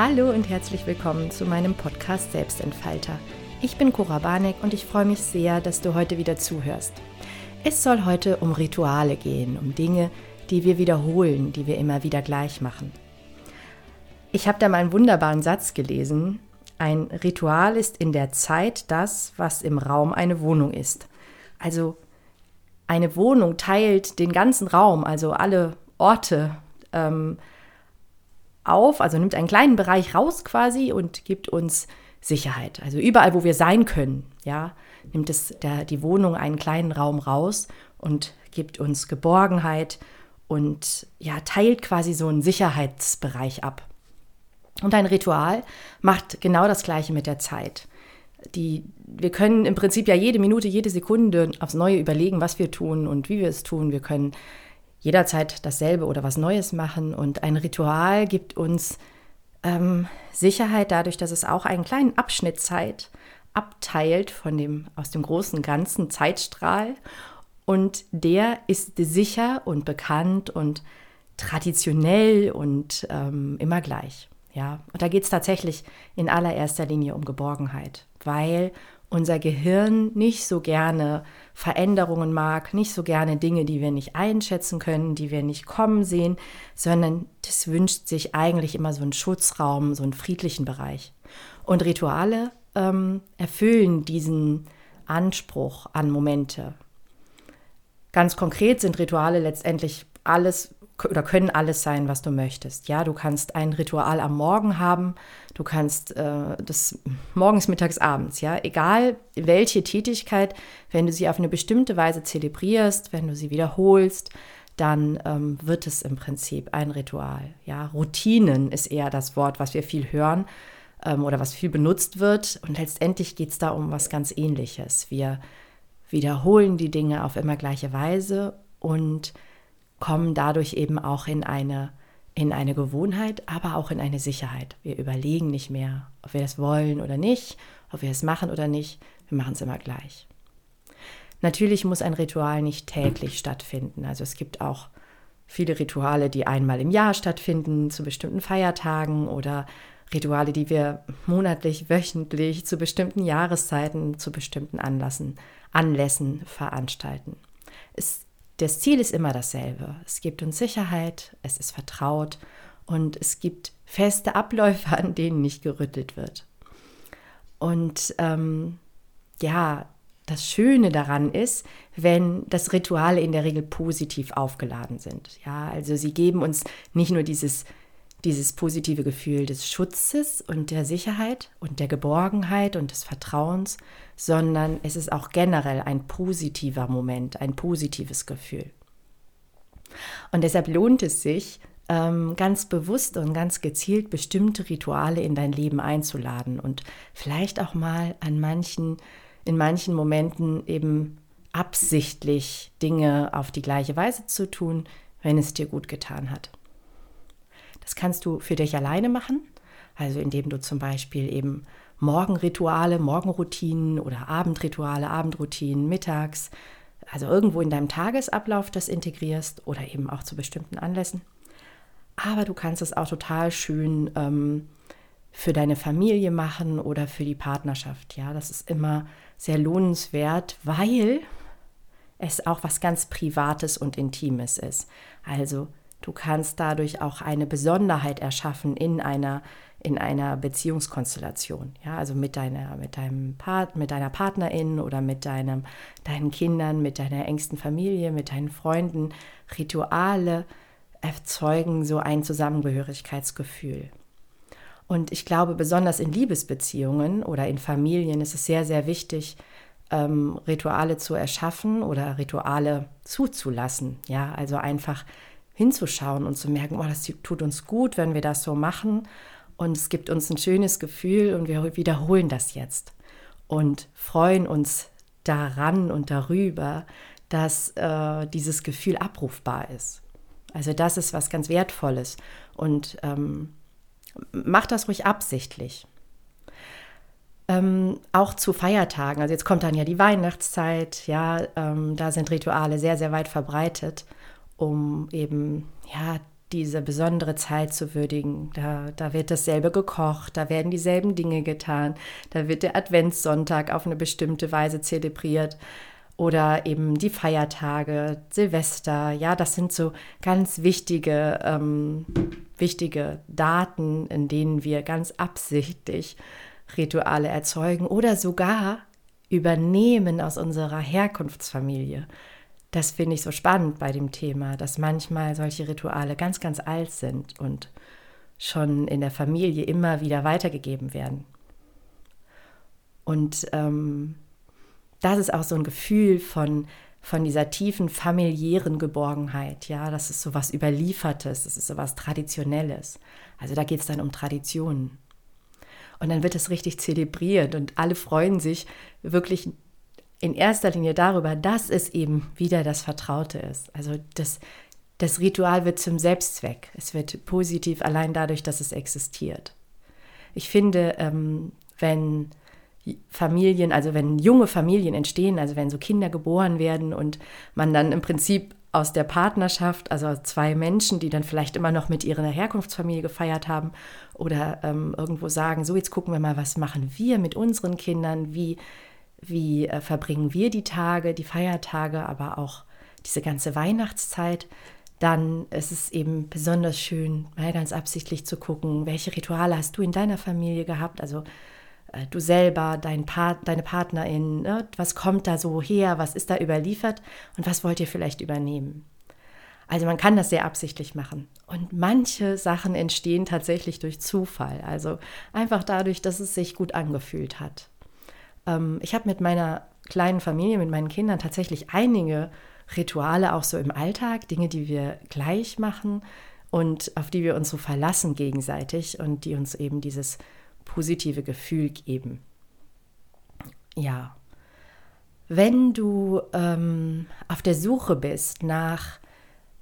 [0.00, 3.18] Hallo und herzlich willkommen zu meinem Podcast Selbstentfalter.
[3.60, 6.92] Ich bin Cora Barneck und ich freue mich sehr, dass du heute wieder zuhörst.
[7.64, 10.12] Es soll heute um Rituale gehen, um Dinge,
[10.50, 12.92] die wir wiederholen, die wir immer wieder gleich machen.
[14.30, 16.38] Ich habe da mal einen wunderbaren Satz gelesen.
[16.78, 21.08] Ein Ritual ist in der Zeit das, was im Raum eine Wohnung ist.
[21.58, 21.96] Also
[22.86, 26.54] eine Wohnung teilt den ganzen Raum, also alle Orte
[26.92, 27.38] ähm,
[28.68, 31.86] auf, also nimmt einen kleinen Bereich raus quasi und gibt uns
[32.20, 32.82] Sicherheit.
[32.82, 34.74] Also überall, wo wir sein können, ja,
[35.12, 37.68] nimmt es der, die Wohnung einen kleinen Raum raus
[37.98, 39.98] und gibt uns Geborgenheit
[40.46, 43.82] und ja, teilt quasi so einen Sicherheitsbereich ab.
[44.82, 45.62] Und ein Ritual
[46.00, 47.88] macht genau das Gleiche mit der Zeit.
[48.54, 52.70] Die, wir können im Prinzip ja jede Minute, jede Sekunde aufs Neue überlegen, was wir
[52.70, 53.90] tun und wie wir es tun.
[53.90, 54.32] Wir können
[55.00, 57.14] jederzeit dasselbe oder was Neues machen.
[57.14, 58.98] Und ein Ritual gibt uns
[59.62, 63.10] ähm, Sicherheit dadurch, dass es auch einen kleinen Abschnitt Zeit
[63.54, 66.94] abteilt von dem, aus dem großen ganzen Zeitstrahl.
[67.64, 70.82] Und der ist sicher und bekannt und
[71.36, 74.28] traditionell und ähm, immer gleich.
[74.54, 75.84] Ja, und da geht es tatsächlich
[76.16, 78.72] in allererster Linie um Geborgenheit, weil
[79.10, 84.78] unser Gehirn nicht so gerne Veränderungen mag, nicht so gerne Dinge, die wir nicht einschätzen
[84.78, 86.36] können, die wir nicht kommen sehen,
[86.74, 91.12] sondern das wünscht sich eigentlich immer so einen Schutzraum, so einen friedlichen Bereich.
[91.64, 94.66] Und Rituale ähm, erfüllen diesen
[95.06, 96.74] Anspruch an Momente.
[98.12, 102.88] Ganz konkret sind Rituale letztendlich alles, oder können alles sein, was du möchtest.
[102.88, 105.14] Ja, du kannst ein Ritual am Morgen haben,
[105.54, 106.98] du kannst äh, das
[107.34, 110.54] morgens, mittags, abends, ja, egal welche Tätigkeit,
[110.90, 114.30] wenn du sie auf eine bestimmte Weise zelebrierst, wenn du sie wiederholst,
[114.76, 117.54] dann ähm, wird es im Prinzip ein Ritual.
[117.64, 120.46] Ja, Routinen ist eher das Wort, was wir viel hören
[121.04, 122.60] ähm, oder was viel benutzt wird.
[122.66, 125.10] Und letztendlich geht es da um was ganz Ähnliches.
[125.10, 125.40] Wir
[126.10, 129.32] wiederholen die Dinge auf immer gleiche Weise und
[130.00, 131.92] kommen dadurch eben auch in eine,
[132.34, 134.76] in eine Gewohnheit, aber auch in eine Sicherheit.
[134.82, 137.56] Wir überlegen nicht mehr, ob wir es wollen oder nicht,
[137.92, 139.00] ob wir es machen oder nicht.
[139.28, 140.26] Wir machen es immer gleich.
[141.40, 144.04] Natürlich muss ein Ritual nicht täglich stattfinden.
[144.04, 144.88] Also es gibt auch
[145.46, 149.66] viele Rituale, die einmal im Jahr stattfinden, zu bestimmten Feiertagen oder
[150.12, 155.36] Rituale, die wir monatlich, wöchentlich, zu bestimmten Jahreszeiten, zu bestimmten Anlassen,
[155.70, 157.36] Anlässen veranstalten.
[157.94, 158.24] Es
[158.58, 159.96] das Ziel ist immer dasselbe.
[160.04, 162.38] Es gibt uns Sicherheit, es ist vertraut
[162.86, 166.46] und es gibt feste Abläufe, an denen nicht gerüttelt wird.
[167.58, 168.78] Und ähm,
[169.42, 169.88] ja,
[170.26, 171.64] das Schöne daran ist,
[171.96, 175.40] wenn das Rituale in der Regel positiv aufgeladen sind.
[175.44, 177.64] Ja, also sie geben uns nicht nur dieses
[178.24, 183.76] dieses positive Gefühl des Schutzes und der Sicherheit und der Geborgenheit und des Vertrauens,
[184.16, 188.70] sondern es ist auch generell ein positiver Moment, ein positives Gefühl.
[190.32, 195.52] Und deshalb lohnt es sich, ähm, ganz bewusst und ganz gezielt bestimmte Rituale in dein
[195.52, 196.82] Leben einzuladen und
[197.14, 198.98] vielleicht auch mal an manchen,
[199.44, 201.18] in manchen Momenten eben
[201.52, 204.84] absichtlich Dinge auf die gleiche Weise zu tun,
[205.22, 206.50] wenn es dir gut getan hat.
[207.88, 209.40] Das kannst du für dich alleine machen,
[209.96, 211.64] also indem du zum Beispiel eben
[211.98, 216.50] Morgenrituale, Morgenroutinen oder Abendrituale, Abendroutinen, mittags,
[217.10, 221.22] also irgendwo in deinem Tagesablauf das integrierst oder eben auch zu bestimmten Anlässen.
[222.16, 224.68] Aber du kannst es auch total schön ähm,
[225.32, 228.18] für deine Familie machen oder für die Partnerschaft.
[228.18, 229.06] Ja, das ist immer
[229.38, 231.20] sehr lohnenswert, weil
[232.18, 234.90] es auch was ganz Privates und Intimes ist.
[235.24, 235.68] Also
[236.00, 239.42] Du kannst dadurch auch eine Besonderheit erschaffen in einer,
[239.82, 241.74] in einer Beziehungskonstellation.
[241.84, 245.64] Ja, also mit deiner, mit deinem Part, mit deiner Partnerin oder mit deinem,
[246.04, 249.10] deinen Kindern, mit deiner engsten Familie, mit deinen Freunden.
[249.58, 250.44] Rituale
[251.00, 253.90] erzeugen so ein Zusammengehörigkeitsgefühl.
[254.86, 259.36] Und ich glaube, besonders in Liebesbeziehungen oder in Familien ist es sehr, sehr wichtig,
[259.90, 263.98] ähm, Rituale zu erschaffen oder Rituale zuzulassen.
[264.06, 265.04] Ja, also einfach
[265.58, 269.08] hinzuschauen und zu merken, oh, das tut uns gut, wenn wir das so machen.
[269.56, 272.92] Und es gibt uns ein schönes Gefühl und wir wiederholen das jetzt
[273.48, 274.88] und freuen uns
[275.24, 276.86] daran und darüber,
[277.28, 280.00] dass äh, dieses Gefühl abrufbar ist.
[280.54, 282.18] Also das ist was ganz Wertvolles
[282.54, 283.52] und ähm,
[284.30, 285.88] macht das ruhig absichtlich.
[287.48, 292.30] Ähm, auch zu Feiertagen, also jetzt kommt dann ja die Weihnachtszeit, ja, ähm, da sind
[292.30, 294.04] Rituale sehr, sehr weit verbreitet
[294.58, 296.18] um eben ja
[296.52, 298.50] diese besondere Zeit zu würdigen.
[298.54, 301.94] Da, da wird dasselbe gekocht, da werden dieselben Dinge getan,
[302.30, 305.56] da wird der Adventssonntag auf eine bestimmte Weise zelebriert
[306.16, 309.12] oder eben die Feiertage, Silvester.
[309.12, 312.04] Ja, das sind so ganz wichtige, ähm,
[312.56, 316.16] wichtige Daten, in denen wir ganz absichtlich
[316.76, 318.80] Rituale erzeugen oder sogar
[319.30, 322.08] übernehmen aus unserer Herkunftsfamilie.
[322.70, 326.90] Das finde ich so spannend bei dem Thema, dass manchmal solche Rituale ganz, ganz alt
[326.90, 327.70] sind und
[328.38, 331.24] schon in der Familie immer wieder weitergegeben werden.
[333.04, 334.16] Und ähm,
[335.00, 336.66] das ist auch so ein Gefühl von,
[337.00, 339.68] von dieser tiefen familiären Geborgenheit.
[339.68, 343.00] Ja, das ist so was Überliefertes, das ist so was Traditionelles.
[343.38, 344.98] Also da geht es dann um Traditionen.
[346.00, 348.66] Und dann wird es richtig zelebriert und alle freuen sich
[349.02, 349.48] wirklich
[350.20, 353.74] in erster Linie darüber, dass es eben wieder das Vertraute ist.
[353.74, 354.40] Also das,
[354.98, 356.70] das Ritual wird zum Selbstzweck.
[356.74, 359.54] Es wird positiv allein dadurch, dass es existiert.
[360.34, 362.30] Ich finde, ähm, wenn
[363.08, 367.18] Familien, also wenn junge Familien entstehen, also wenn so Kinder geboren werden und
[367.54, 371.88] man dann im Prinzip aus der Partnerschaft, also zwei Menschen, die dann vielleicht immer noch
[371.88, 373.72] mit ihrer Herkunftsfamilie gefeiert haben
[374.14, 378.34] oder ähm, irgendwo sagen, so jetzt gucken wir mal, was machen wir mit unseren Kindern,
[378.34, 378.56] wie,
[379.20, 382.64] wie äh, verbringen wir die Tage, die Feiertage, aber auch
[383.04, 384.46] diese ganze Weihnachtszeit,
[384.98, 389.82] dann ist es eben besonders schön, mal ganz absichtlich zu gucken, welche Rituale hast du
[389.82, 391.22] in deiner Familie gehabt, also
[391.92, 394.68] äh, du selber, dein Part, deine Partnerin, ne?
[394.76, 397.02] was kommt da so her, was ist da überliefert
[397.36, 398.84] und was wollt ihr vielleicht übernehmen.
[399.68, 401.28] Also man kann das sehr absichtlich machen.
[401.46, 404.98] Und manche Sachen entstehen tatsächlich durch Zufall, also
[405.32, 407.68] einfach dadurch, dass es sich gut angefühlt hat.
[408.48, 412.30] Ähm, ich habe mit meiner kleinen Familie, mit meinen Kindern tatsächlich einige
[412.76, 416.02] Rituale auch so im Alltag, Dinge, die wir gleich machen
[416.50, 420.18] und auf die wir uns so verlassen gegenseitig und die uns eben dieses
[420.64, 422.20] positive Gefühl geben.
[423.74, 424.16] Ja,
[425.28, 428.98] wenn du ähm, auf der Suche bist nach,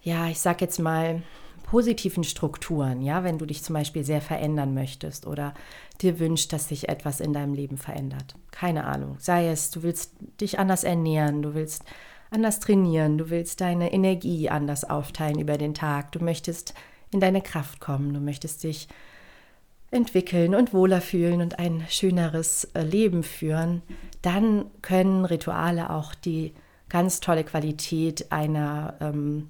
[0.00, 1.22] ja, ich sag jetzt mal,
[1.66, 5.52] positiven Strukturen, ja, wenn du dich zum Beispiel sehr verändern möchtest oder
[6.00, 8.36] dir wünscht, dass sich etwas in deinem Leben verändert.
[8.52, 9.16] Keine Ahnung.
[9.18, 11.84] Sei es, du willst dich anders ernähren, du willst
[12.30, 16.74] anders trainieren, du willst deine Energie anders aufteilen über den Tag, du möchtest
[17.10, 18.88] in deine Kraft kommen, du möchtest dich
[19.90, 23.82] entwickeln und wohler fühlen und ein schöneres äh, Leben führen,
[24.22, 26.54] dann können Rituale auch die
[26.88, 29.48] ganz tolle Qualität einer, ähm,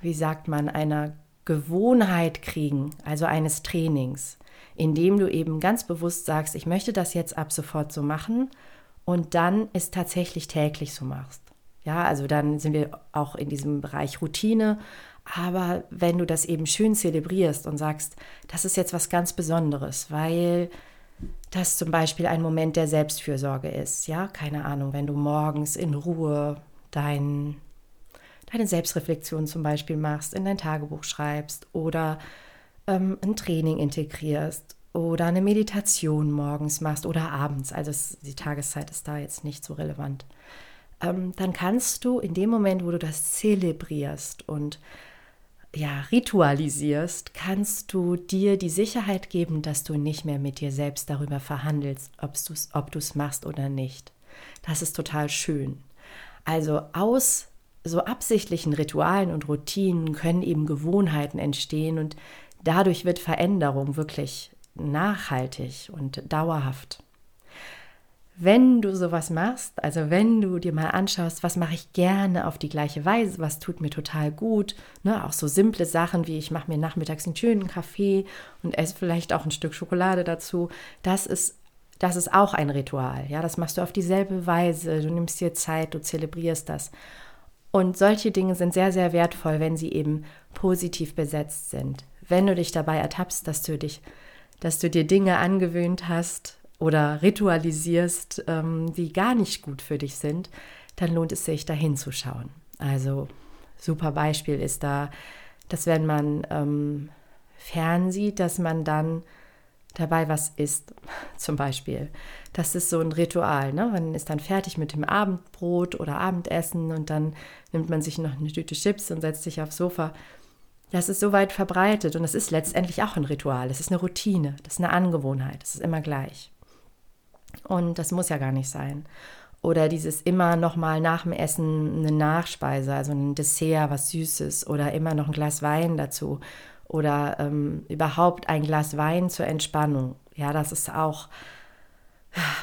[0.00, 1.14] wie sagt man, einer
[1.48, 4.38] Gewohnheit kriegen, also eines Trainings,
[4.76, 8.50] indem du eben ganz bewusst sagst, ich möchte das jetzt ab sofort so machen
[9.04, 11.42] und dann es tatsächlich täglich so machst.
[11.84, 14.78] Ja, also dann sind wir auch in diesem Bereich Routine
[15.34, 18.16] aber wenn du das eben schön zelebrierst und sagst,
[18.48, 20.70] das ist jetzt was ganz Besonderes, weil
[21.50, 25.94] das zum Beispiel ein Moment der Selbstfürsorge ist, ja, keine Ahnung, wenn du morgens in
[25.94, 26.56] Ruhe
[26.90, 27.56] dein,
[28.52, 32.18] deine Selbstreflexion zum Beispiel machst, in dein Tagebuch schreibst oder
[32.86, 38.90] ähm, ein Training integrierst oder eine Meditation morgens machst oder abends, also es, die Tageszeit
[38.90, 40.24] ist da jetzt nicht so relevant,
[41.00, 44.80] ähm, dann kannst du in dem Moment, wo du das zelebrierst und
[45.74, 51.10] ja, ritualisierst, kannst du dir die Sicherheit geben, dass du nicht mehr mit dir selbst
[51.10, 54.12] darüber verhandelst, ob du es machst oder nicht.
[54.62, 55.82] Das ist total schön.
[56.44, 57.47] Also aus
[57.84, 62.16] so absichtlichen Ritualen und Routinen können eben Gewohnheiten entstehen und
[62.62, 67.02] dadurch wird Veränderung wirklich nachhaltig und dauerhaft
[68.40, 72.56] wenn du sowas machst, also wenn du dir mal anschaust, was mache ich gerne auf
[72.56, 76.52] die gleiche Weise, was tut mir total gut, ne, auch so simple Sachen wie ich
[76.52, 78.26] mache mir nachmittags einen schönen Kaffee
[78.62, 80.68] und esse vielleicht auch ein Stück Schokolade dazu,
[81.02, 81.56] das ist
[81.98, 85.52] das ist auch ein Ritual, ja, das machst du auf dieselbe Weise, du nimmst dir
[85.52, 86.92] Zeit, du zelebrierst das.
[87.78, 92.04] Und solche Dinge sind sehr sehr wertvoll, wenn sie eben positiv besetzt sind.
[92.28, 94.00] Wenn du dich dabei ertappst, dass du dich
[94.60, 100.16] dass du dir Dinge angewöhnt hast, oder ritualisierst, ähm, die gar nicht gut für dich
[100.16, 100.48] sind,
[100.96, 102.50] dann lohnt es sich, da hinzuschauen.
[102.78, 103.28] Also
[103.76, 105.10] super Beispiel ist da,
[105.68, 107.10] dass wenn man ähm,
[107.56, 109.22] fernsieht, dass man dann
[109.94, 110.94] dabei was isst,
[111.36, 112.10] zum Beispiel.
[112.58, 113.72] Das ist so ein Ritual.
[113.72, 113.86] Ne?
[113.86, 117.34] Man ist dann fertig mit dem Abendbrot oder Abendessen und dann
[117.70, 120.12] nimmt man sich noch eine Tüte Chips und setzt sich aufs Sofa.
[120.90, 123.70] Das ist so weit verbreitet und es ist letztendlich auch ein Ritual.
[123.70, 126.50] Es ist eine Routine, das ist eine Angewohnheit, es ist immer gleich.
[127.62, 129.06] Und das muss ja gar nicht sein.
[129.62, 134.66] oder dieses immer noch mal nach dem Essen eine Nachspeise, also ein Dessert, was Süßes
[134.66, 136.40] oder immer noch ein Glas Wein dazu
[136.88, 140.16] oder ähm, überhaupt ein Glas Wein zur Entspannung.
[140.34, 141.28] Ja, das ist auch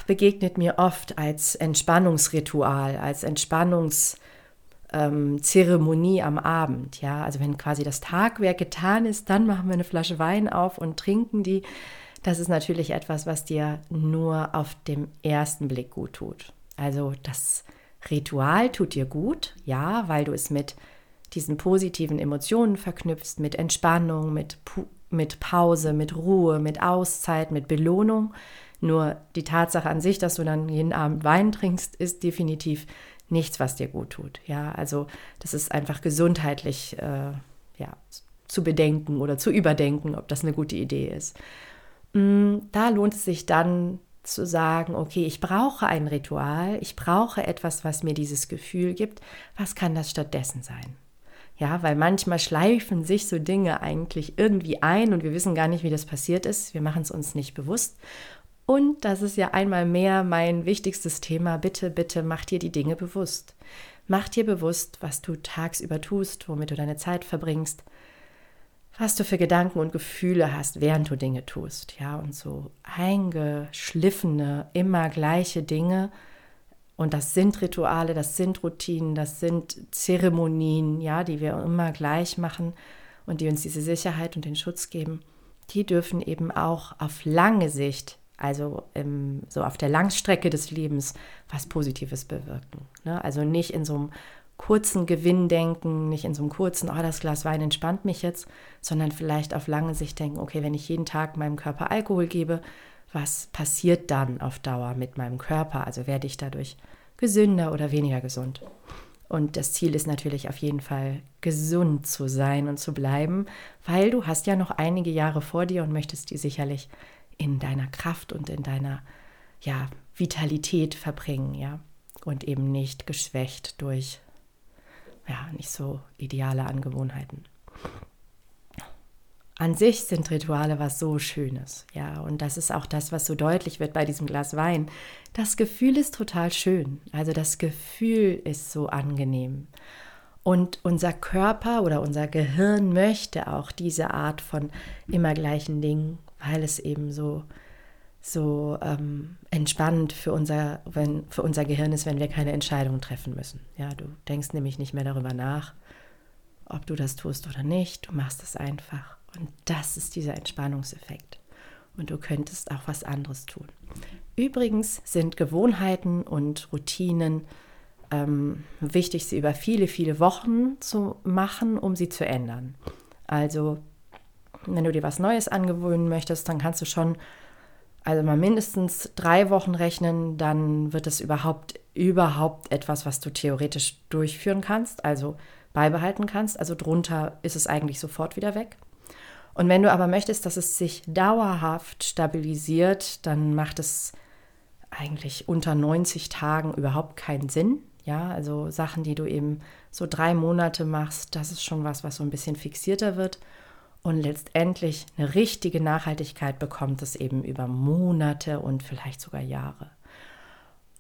[0.07, 7.01] begegnet mir oft als Entspannungsritual, als Entspannungszeremonie ähm, am Abend.
[7.01, 10.77] Ja, also wenn quasi das Tagwerk getan ist, dann machen wir eine Flasche Wein auf
[10.77, 11.63] und trinken die.
[12.24, 16.53] Das ist natürlich etwas, was dir nur auf dem ersten Blick gut tut.
[16.75, 17.63] Also das
[18.10, 20.75] Ritual tut dir gut, ja, weil du es mit
[21.34, 24.57] diesen positiven Emotionen verknüpfst, mit Entspannung, mit,
[25.10, 28.34] mit Pause, mit Ruhe, mit Auszeit, mit Belohnung.
[28.82, 32.86] Nur die Tatsache an sich, dass du dann jeden Abend Wein trinkst, ist definitiv
[33.29, 34.39] nichts, was dir gut tut.
[34.46, 35.08] Ja, also
[35.39, 37.32] das ist einfach gesundheitlich äh,
[37.77, 37.98] ja,
[38.48, 41.38] zu bedenken oder zu überdenken, ob das eine gute Idee ist.
[42.13, 47.46] Mm, da lohnt es sich dann zu sagen, okay, ich brauche ein Ritual, ich brauche
[47.46, 49.22] etwas, was mir dieses Gefühl gibt.
[49.58, 50.96] Was kann das stattdessen sein?
[51.58, 55.84] Ja, weil manchmal schleifen sich so Dinge eigentlich irgendwie ein und wir wissen gar nicht,
[55.84, 56.74] wie das passiert ist.
[56.74, 57.98] Wir machen es uns nicht bewusst.
[58.65, 61.57] Und das ist ja einmal mehr mein wichtigstes Thema.
[61.57, 63.55] Bitte, bitte mach dir die Dinge bewusst.
[64.07, 67.84] Mach dir bewusst, was du tagsüber tust, womit du deine Zeit verbringst,
[68.98, 72.00] was du für Gedanken und Gefühle hast, während du Dinge tust.
[72.00, 76.12] Ja, und so eingeschliffene, immer gleiche Dinge.
[76.95, 82.38] Und das sind Rituale, das sind Routinen, das sind Zeremonien, ja, die wir immer gleich
[82.38, 82.74] machen
[83.25, 85.22] und die uns diese Sicherheit und den Schutz geben.
[85.72, 91.13] Die dürfen eben auch auf lange Sicht also im, so auf der Langstrecke des Lebens
[91.50, 92.88] was Positives bewirken.
[93.04, 93.24] Ne?
[93.24, 94.10] Also nicht in so einem
[94.58, 98.48] kurzen Gewinn denken, nicht in so einem kurzen, oh, das Glas Wein entspannt mich jetzt,
[98.82, 102.62] sondern vielleicht auf lange Sicht denken, okay, wenn ich jeden Tag meinem Körper Alkohol gebe,
[103.12, 105.86] was passiert dann auf Dauer mit meinem Körper?
[105.86, 106.77] Also werde ich dadurch
[107.18, 108.62] gesünder oder weniger gesund?
[109.27, 113.48] Und das Ziel ist natürlich auf jeden Fall gesund zu sein und zu bleiben,
[113.86, 116.89] weil du hast ja noch einige Jahre vor dir und möchtest die sicherlich
[117.38, 119.01] in deiner Kraft und in deiner
[119.62, 121.80] ja, Vitalität verbringen, ja,
[122.24, 124.20] und eben nicht geschwächt durch
[125.27, 127.46] ja, nicht so ideale Angewohnheiten.
[129.58, 133.36] An sich sind Rituale was so Schönes, ja, und das ist auch das, was so
[133.36, 134.88] deutlich wird bei diesem Glas Wein.
[135.32, 139.68] Das Gefühl ist total schön, also das Gefühl ist so angenehm.
[140.44, 144.70] Und unser Körper oder unser Gehirn möchte auch diese Art von
[145.08, 147.44] immer gleichen Dingen weil es eben so,
[148.22, 153.36] so ähm, entspannend für unser, wenn, für unser Gehirn ist, wenn wir keine Entscheidung treffen
[153.36, 153.60] müssen.
[153.78, 155.74] Ja, du denkst nämlich nicht mehr darüber nach,
[156.66, 158.08] ob du das tust oder nicht.
[158.08, 159.18] Du machst es einfach.
[159.38, 161.40] Und das ist dieser Entspannungseffekt.
[161.98, 163.68] Und du könntest auch was anderes tun.
[164.36, 167.44] Übrigens sind Gewohnheiten und Routinen
[168.12, 172.75] ähm, wichtig, sie über viele, viele Wochen zu machen, um sie zu ändern.
[173.28, 173.80] Also
[174.67, 177.17] wenn du dir was Neues angewöhnen möchtest, dann kannst du schon
[178.05, 183.98] also mal mindestens drei Wochen rechnen, dann wird es überhaupt, überhaupt etwas, was du theoretisch
[184.10, 185.38] durchführen kannst, also
[185.74, 186.60] beibehalten kannst.
[186.60, 188.77] Also drunter ist es eigentlich sofort wieder weg.
[189.55, 194.13] Und wenn du aber möchtest, dass es sich dauerhaft stabilisiert, dann macht es
[194.91, 197.79] eigentlich unter 90 Tagen überhaupt keinen Sinn.
[198.03, 202.17] Ja, also Sachen, die du eben so drei Monate machst, das ist schon was, was
[202.17, 203.39] so ein bisschen fixierter wird.
[204.06, 209.90] Und letztendlich eine richtige Nachhaltigkeit bekommt es eben über Monate und vielleicht sogar Jahre.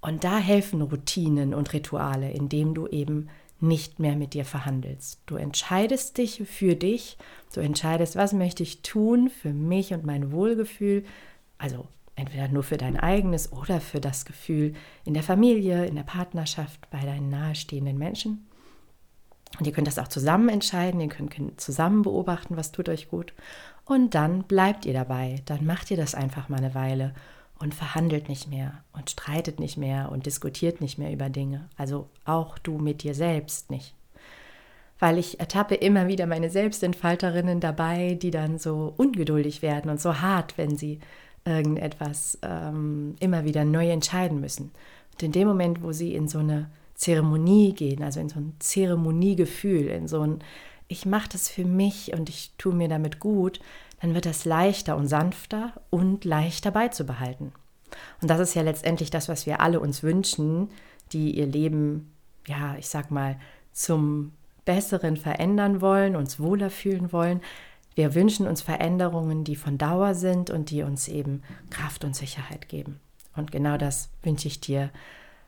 [0.01, 5.19] Und da helfen Routinen und Rituale, indem du eben nicht mehr mit dir verhandelst.
[5.27, 7.19] Du entscheidest dich für dich,
[7.53, 11.05] du entscheidest, was möchte ich tun für mich und mein Wohlgefühl,
[11.59, 16.03] also entweder nur für dein eigenes oder für das Gefühl in der Familie, in der
[16.03, 18.47] Partnerschaft, bei deinen nahestehenden Menschen.
[19.59, 23.33] Und ihr könnt das auch zusammen entscheiden, ihr könnt zusammen beobachten, was tut euch gut.
[23.85, 25.41] Und dann bleibt ihr dabei.
[25.45, 27.13] Dann macht ihr das einfach mal eine Weile
[27.59, 31.69] und verhandelt nicht mehr und streitet nicht mehr und diskutiert nicht mehr über Dinge.
[31.77, 33.95] Also auch du mit dir selbst nicht.
[34.99, 40.21] Weil ich ertappe immer wieder meine Selbstentfalterinnen dabei, die dann so ungeduldig werden und so
[40.21, 40.99] hart, wenn sie
[41.45, 44.71] irgendetwas ähm, immer wieder neu entscheiden müssen.
[45.13, 48.55] Und in dem Moment, wo sie in so eine Zeremonie gehen, also in so ein
[48.59, 50.39] Zeremoniegefühl, in so ein,
[50.87, 53.59] ich mache das für mich und ich tue mir damit gut,
[54.01, 57.51] dann wird das leichter und sanfter und leichter beizubehalten.
[58.21, 60.69] Und das ist ja letztendlich das, was wir alle uns wünschen,
[61.11, 62.11] die ihr Leben,
[62.47, 63.37] ja, ich sag mal,
[63.71, 64.31] zum
[64.63, 67.41] Besseren verändern wollen, uns wohler fühlen wollen.
[67.93, 72.67] Wir wünschen uns Veränderungen, die von Dauer sind und die uns eben Kraft und Sicherheit
[72.67, 72.99] geben.
[73.35, 74.89] Und genau das wünsche ich dir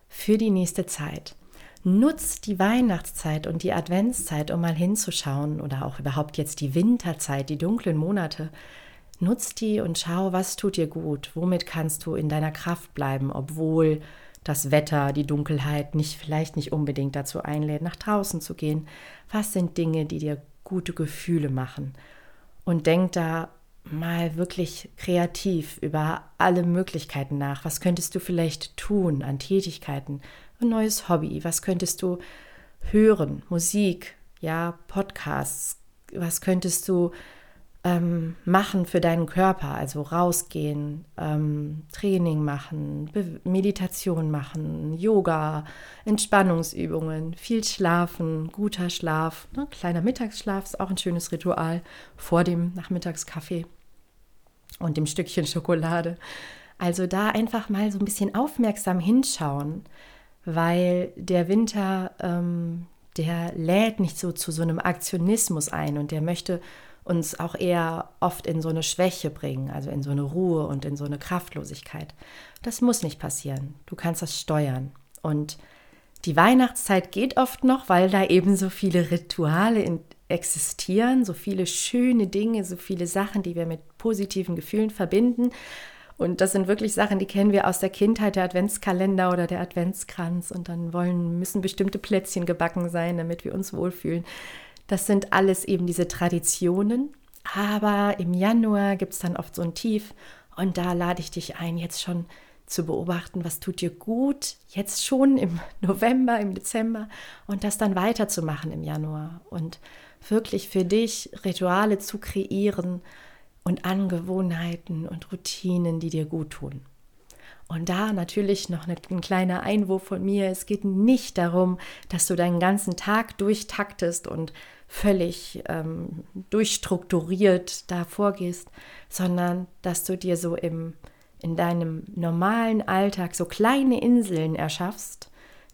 [0.07, 1.35] für die nächste Zeit.
[1.83, 7.49] Nutz die Weihnachtszeit und die Adventszeit, um mal hinzuschauen oder auch überhaupt jetzt die Winterzeit,
[7.49, 8.49] die dunklen Monate.
[9.19, 13.31] Nutz die und schau, was tut dir gut, womit kannst du in deiner Kraft bleiben,
[13.31, 14.01] obwohl
[14.43, 18.87] das Wetter, die Dunkelheit nicht vielleicht nicht unbedingt dazu einlädt, nach draußen zu gehen.
[19.31, 21.93] Was sind Dinge, die dir gute Gefühle machen?
[22.63, 23.49] Und denk da
[23.91, 27.65] mal wirklich kreativ über alle Möglichkeiten nach.
[27.65, 30.21] Was könntest du vielleicht tun an Tätigkeiten?
[30.61, 31.43] Ein neues Hobby?
[31.43, 32.19] Was könntest du
[32.91, 33.43] hören?
[33.49, 35.79] Musik, ja, Podcasts?
[36.13, 37.11] Was könntest du
[37.83, 39.75] ähm, machen für deinen Körper?
[39.75, 45.63] Also rausgehen, ähm, Training machen, Be Meditation machen, Yoga,
[46.05, 49.47] Entspannungsübungen, viel schlafen, guter Schlaf.
[49.55, 49.67] Ne?
[49.71, 51.81] Kleiner Mittagsschlaf ist auch ein schönes Ritual
[52.15, 53.65] vor dem Nachmittagskaffee
[54.79, 56.17] und dem Stückchen Schokolade.
[56.77, 59.83] Also da einfach mal so ein bisschen aufmerksam hinschauen,
[60.45, 66.21] weil der Winter, ähm, der lädt nicht so zu so einem Aktionismus ein und der
[66.21, 66.61] möchte
[67.03, 70.85] uns auch eher oft in so eine Schwäche bringen, also in so eine Ruhe und
[70.85, 72.13] in so eine Kraftlosigkeit.
[72.61, 73.75] Das muss nicht passieren.
[73.85, 74.91] Du kannst das steuern.
[75.21, 75.57] Und
[76.25, 81.65] die Weihnachtszeit geht oft noch, weil da eben so viele Rituale in, existieren, so viele
[81.65, 85.51] schöne Dinge, so viele Sachen, die wir mit positiven Gefühlen verbinden.
[86.17, 89.61] Und das sind wirklich Sachen, die kennen wir aus der Kindheit, der Adventskalender oder der
[89.61, 90.51] Adventskranz.
[90.51, 94.25] Und dann wollen, müssen bestimmte Plätzchen gebacken sein, damit wir uns wohlfühlen.
[94.87, 97.13] Das sind alles eben diese Traditionen.
[97.55, 100.13] Aber im Januar gibt es dann oft so ein Tief.
[100.55, 102.25] Und da lade ich dich ein, jetzt schon
[102.65, 107.09] zu beobachten, was tut dir gut, jetzt schon im November, im Dezember
[107.45, 109.41] und das dann weiterzumachen im Januar.
[109.49, 109.79] Und
[110.27, 113.01] wirklich für dich Rituale zu kreieren
[113.63, 116.81] und Angewohnheiten und Routinen, die dir gut tun.
[117.67, 120.47] Und da natürlich noch ein kleiner Einwurf von mir.
[120.47, 121.77] Es geht nicht darum,
[122.07, 124.53] dass du deinen ganzen Tag durchtaktest und
[124.87, 128.69] völlig ähm, durchstrukturiert da vorgehst,
[129.09, 130.93] sondern dass du dir so im,
[131.41, 135.29] in deinem normalen Alltag so kleine Inseln erschaffst,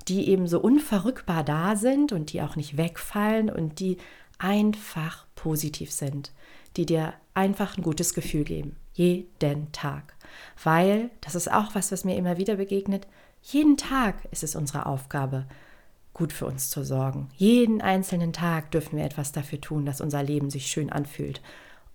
[0.07, 3.97] die eben so unverrückbar da sind und die auch nicht wegfallen und die
[4.43, 6.31] einfach positiv sind,
[6.75, 8.75] die dir einfach ein gutes Gefühl geben.
[8.93, 10.15] Jeden Tag.
[10.61, 13.07] Weil, das ist auch was, was mir immer wieder begegnet,
[13.41, 15.45] jeden Tag ist es unsere Aufgabe,
[16.13, 17.29] gut für uns zu sorgen.
[17.35, 21.41] Jeden einzelnen Tag dürfen wir etwas dafür tun, dass unser Leben sich schön anfühlt.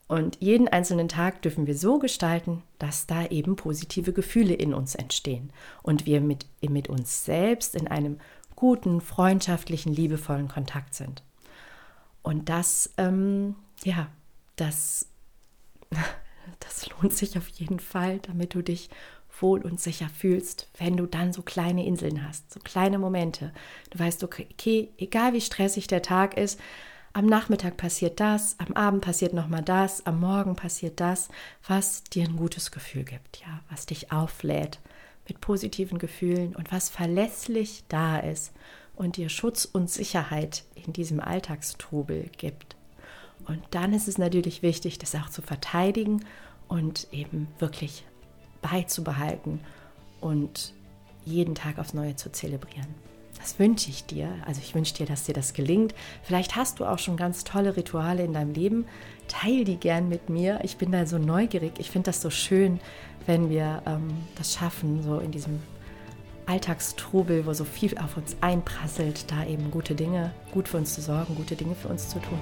[0.08, 4.94] Und jeden einzelnen Tag dürfen wir so gestalten, dass da eben positive Gefühle in uns
[4.94, 8.18] entstehen und wir mit, mit uns selbst in einem
[8.56, 11.22] guten, freundschaftlichen, liebevollen Kontakt sind.
[12.22, 13.54] Und das, ähm,
[13.84, 14.08] ja,
[14.56, 15.08] das,
[16.60, 18.90] das lohnt sich auf jeden Fall, damit du dich
[19.40, 23.52] wohl und sicher fühlst, wenn du dann so kleine Inseln hast, so kleine Momente.
[23.90, 26.58] Du weißt, okay, egal wie stressig der Tag ist,
[27.12, 31.28] am Nachmittag passiert das, am Abend passiert nochmal das, am Morgen passiert das,
[31.66, 34.78] was dir ein gutes Gefühl gibt, ja, was dich auflädt
[35.26, 38.52] mit positiven Gefühlen und was verlässlich da ist
[38.98, 42.76] und dir Schutz und Sicherheit in diesem Alltagstrubel gibt.
[43.46, 46.24] Und dann ist es natürlich wichtig, das auch zu verteidigen
[46.66, 48.04] und eben wirklich
[48.60, 49.60] beizubehalten
[50.20, 50.74] und
[51.24, 52.88] jeden Tag aufs Neue zu zelebrieren.
[53.38, 54.30] Das wünsche ich dir.
[54.46, 55.94] Also ich wünsche dir, dass dir das gelingt.
[56.24, 58.84] Vielleicht hast du auch schon ganz tolle Rituale in deinem Leben.
[59.28, 60.58] Teil die gern mit mir.
[60.64, 61.74] Ich bin da so neugierig.
[61.78, 62.80] Ich finde das so schön,
[63.26, 65.60] wenn wir ähm, das schaffen, so in diesem
[66.48, 71.02] Alltagstrubel, wo so viel auf uns einprasselt, da eben gute Dinge, gut für uns zu
[71.02, 72.38] sorgen, gute Dinge für uns zu tun.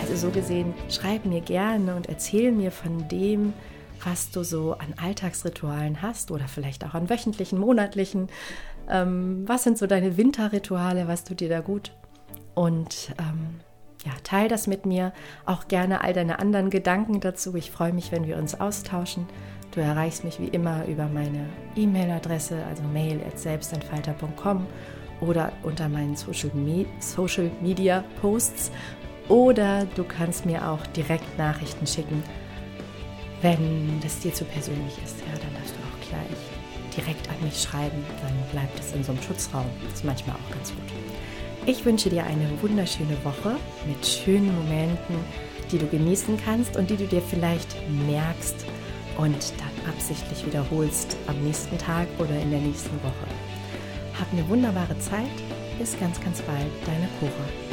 [0.00, 3.52] Also so gesehen, schreib mir gerne und erzähl mir von dem,
[4.02, 8.28] was du so an Alltagsritualen hast oder vielleicht auch an wöchentlichen, monatlichen.
[8.88, 11.92] Ähm, was sind so deine Winterrituale, was tut dir da gut?
[12.54, 13.60] Und ähm,
[14.06, 15.12] ja, teil das mit mir.
[15.44, 17.54] Auch gerne all deine anderen Gedanken dazu.
[17.56, 19.26] Ich freue mich, wenn wir uns austauschen.
[19.76, 21.44] Du erreichst mich wie immer über meine
[21.76, 24.66] E-Mail-Adresse, also mail.selbstentfalter.com
[25.20, 28.72] oder unter meinen Social, Me Social Media Posts.
[29.28, 32.22] Oder du kannst mir auch direkt Nachrichten schicken,
[33.42, 35.18] wenn das dir zu persönlich ist.
[35.18, 38.02] Ja, dann darfst du auch gleich direkt an mich schreiben.
[38.22, 39.66] Dann bleibt es in so einem Schutzraum.
[39.84, 40.90] Das ist manchmal auch ganz gut.
[41.66, 45.16] Ich wünsche dir eine wunderschöne Woche mit schönen Momenten,
[45.70, 48.64] die du genießen kannst und die du dir vielleicht merkst
[49.16, 53.26] und dann absichtlich wiederholst am nächsten Tag oder in der nächsten Woche.
[54.18, 55.26] Hab eine wunderbare Zeit.
[55.78, 57.65] Bis ganz, ganz bald, deine Cora.